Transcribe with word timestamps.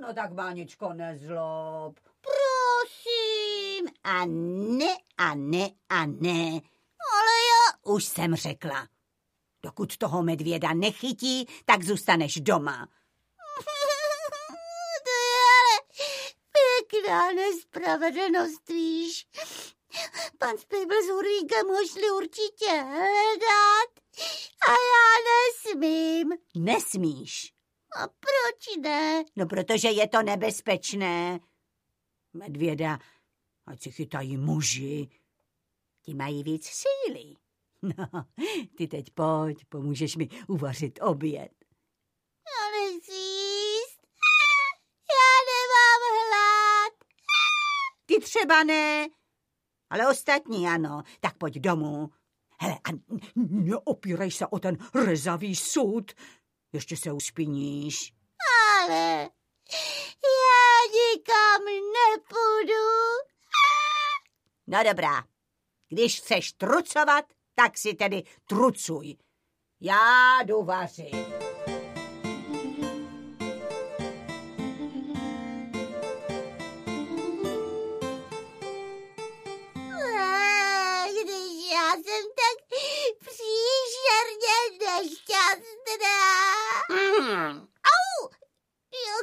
No 0.00 0.14
tak 0.14 0.32
Máničko, 0.32 0.92
nezlob. 0.92 2.00
Prosím, 2.20 3.88
a 4.04 4.24
ne, 4.78 4.96
a 5.18 5.34
ne, 5.34 5.70
a 5.88 6.06
ne. 6.06 6.60
Ale 7.12 7.32
já 7.50 7.92
už 7.92 8.04
jsem 8.04 8.34
řekla. 8.34 8.88
Dokud 9.62 9.96
toho 9.96 10.22
medvěda 10.22 10.72
nechytí, 10.72 11.46
tak 11.64 11.84
zůstaneš 11.84 12.40
doma. 12.40 12.88
to 15.04 15.10
je 15.10 15.42
ale 15.46 15.80
pěkná 16.52 17.32
nespravedlnost, 17.32 18.68
víš. 18.68 19.26
Pan 20.38 20.58
Spejbl 20.58 20.94
s 20.94 21.08
Hurvíkem 21.08 21.66
ho 21.68 21.86
šli 21.86 22.10
určitě 22.10 22.70
hledat 22.70 23.90
a 24.68 24.70
já 24.70 25.08
nesmím. 25.26 26.32
Nesmíš. 26.54 27.55
A 27.96 28.08
proč 28.08 28.76
ne? 28.80 29.24
No, 29.36 29.46
protože 29.46 29.88
je 29.88 30.08
to 30.08 30.22
nebezpečné. 30.22 31.40
Medvěda, 32.32 32.98
ať 33.66 33.82
si 33.82 33.90
chytají 33.90 34.36
muži. 34.36 35.08
Ti 36.02 36.14
mají 36.14 36.42
víc 36.42 36.66
síly. 36.66 37.34
No, 37.98 38.24
ty 38.76 38.88
teď 38.88 39.10
pojď, 39.10 39.64
pomůžeš 39.68 40.16
mi 40.16 40.28
uvařit 40.48 40.98
oběd. 41.02 41.52
Nechci 42.72 43.12
jíst. 43.12 44.00
Já 45.16 45.32
nemám 45.50 46.02
hlad. 46.28 46.92
Ty 48.06 48.20
třeba 48.20 48.64
ne, 48.64 49.08
ale 49.90 50.10
ostatní 50.10 50.68
ano. 50.68 51.02
Tak 51.20 51.38
pojď 51.38 51.54
domů. 51.58 52.10
Hele, 52.60 52.74
a 52.74 52.90
neopírej 53.36 54.30
se 54.30 54.46
o 54.46 54.58
ten 54.58 54.76
rezavý 54.94 55.56
sud. 55.56 56.12
Ještě 56.76 56.96
se 56.96 57.12
uspiníš. 57.12 58.12
Ale 58.82 59.30
já 60.22 60.92
nikam 60.92 61.64
nepůjdu. 61.64 62.84
No 64.66 64.84
dobrá, 64.84 65.24
když 65.88 66.20
chceš 66.20 66.52
trucovat, 66.52 67.24
tak 67.54 67.78
si 67.78 67.94
tedy 67.94 68.22
trucuj. 68.46 69.16
Já 69.80 70.42
jdu 70.42 70.62
vařit. 70.62 71.46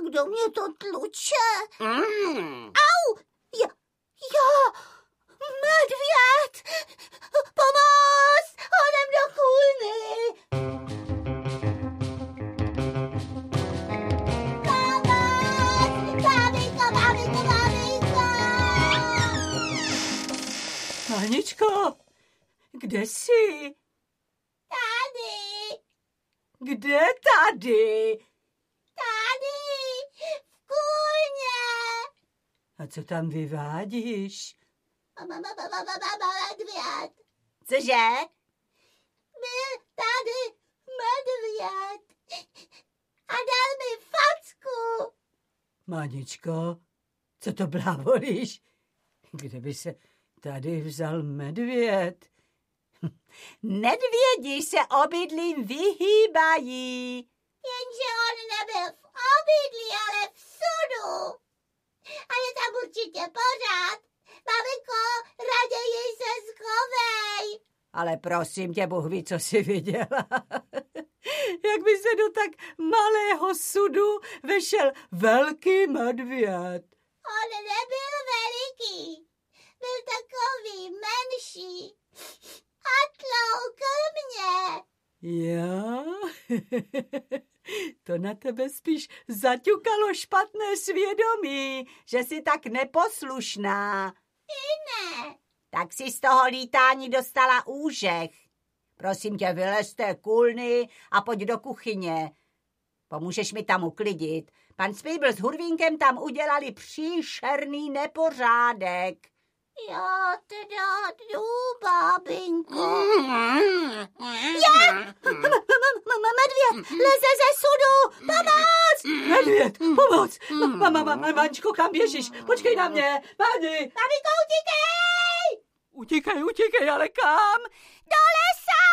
Kdo 0.09 0.26
mě 0.26 0.50
to 0.56 0.62
tluče? 0.78 1.36
Mm. 1.80 2.66
Au! 2.66 3.18
Já, 3.62 3.68
já, 4.34 4.72
medvěd! 5.64 6.54
Pomoz! 7.54 8.45
Honem 8.73 9.10
do 9.14 9.23
kůlny! 9.36 10.00
Aničko, 21.17 21.95
kde 22.72 23.02
jsi? 23.02 23.76
Tady. 26.64 26.75
Kde 26.75 27.00
tady? 27.23 28.17
A 32.78 32.88
co 32.88 33.03
tam 33.03 33.30
vyvádíš? 33.30 34.58
Medvěd. 36.49 37.11
Cože? 37.65 38.08
Byl 39.33 39.83
tady 39.95 40.58
medvěd 41.02 42.02
a 43.27 43.33
dal 43.33 43.70
mi 43.80 44.04
facku. 44.04 45.14
Maničko, 45.88 46.77
co 47.39 47.54
to 47.54 47.67
blábolíš? 47.67 48.61
Kde 49.32 49.59
by 49.59 49.73
se 49.73 49.95
tady 50.42 50.82
vzal 50.82 51.23
medvěd? 51.23 52.33
Medvědi 53.64 54.61
se 54.61 54.77
obydlím 55.03 55.64
vyhýbají. 55.67 57.15
Jenže 57.71 58.09
on 58.27 58.36
nebyl 58.53 58.97
v 59.02 59.05
obydlí, 59.33 59.89
ale 60.08 60.27
v 60.33 60.39
sudu 60.39 61.43
a 62.05 62.33
je 62.43 62.52
tam 62.59 62.71
určitě 62.83 63.19
pořád. 63.19 63.99
Maminko, 64.47 65.02
raději 65.52 66.03
se 66.19 66.31
schovej. 66.47 67.59
Ale 67.93 68.17
prosím 68.17 68.73
tě, 68.73 68.87
Bůh 68.87 69.05
ví, 69.09 69.23
co 69.23 69.35
jsi 69.35 69.61
viděla. 69.61 70.27
Jak 71.70 71.83
by 71.83 71.97
se 71.97 72.15
do 72.15 72.30
tak 72.30 72.52
malého 72.77 73.55
sudu 73.55 74.20
vešel 74.43 74.91
velký 75.11 75.87
medvěd. 75.87 76.83
On 77.35 77.49
nebyl 77.71 78.14
veliký, 78.33 79.27
byl 79.80 79.97
takový 80.14 80.89
menší 80.89 81.97
a 82.93 82.95
tloukl 83.21 83.95
mě. 84.20 84.83
Já? 85.23 86.04
To 88.04 88.17
na 88.17 88.34
tebe 88.34 88.70
spíš 88.70 89.08
zaťukalo 89.28 90.14
špatné 90.14 90.78
svědomí, 90.78 91.88
že 92.06 92.20
jsi 92.20 92.42
tak 92.42 92.66
neposlušná. 92.66 94.14
I 94.50 94.73
ne. 94.89 95.36
Tak 95.70 95.94
si 95.94 96.12
z 96.12 96.20
toho 96.20 96.48
lítání 96.48 97.10
dostala 97.10 97.67
úžech. 97.67 98.32
Prosím 98.98 99.38
tě, 99.38 99.54
vylez 99.54 99.94
té 99.94 100.16
kulny 100.16 100.89
a 101.12 101.22
pojď 101.22 101.39
do 101.39 101.60
kuchyně. 101.60 102.32
Pomůžeš 103.08 103.54
mi 103.54 103.64
tam 103.64 103.83
uklidit. 103.83 104.52
Pan 104.76 104.94
Spejbl 104.94 105.28
s 105.28 105.39
Hurvínkem 105.39 105.98
tam 105.98 106.17
udělali 106.17 106.72
příšerný 106.72 107.89
nepořádek. 107.89 109.33
Já 109.89 110.38
teda 110.48 111.12
jdu, 111.33 111.42
bábinko. 111.82 113.06
Já! 113.28 113.56
Medvěd! 115.30 116.63
Leze 116.78 117.32
ze 117.42 117.50
sudu! 117.61 118.17
Pomoc! 118.26 119.28
Medvěd! 119.28 119.78
Pomoc! 119.78 120.39
Mama, 120.78 121.16
Mančko, 121.16 121.73
kam 121.73 121.92
běžíš? 121.92 122.30
Počkej 122.45 122.76
na 122.76 122.89
mě! 122.89 123.22
Pani! 123.38 123.70
Maminko, 123.70 124.32
utíkej! 124.45 125.64
Utíkej, 125.92 126.44
utíkej, 126.44 126.89
ale 126.89 127.10
kam? 127.10 127.62
Do 128.12 128.19
lesa! 128.36 128.83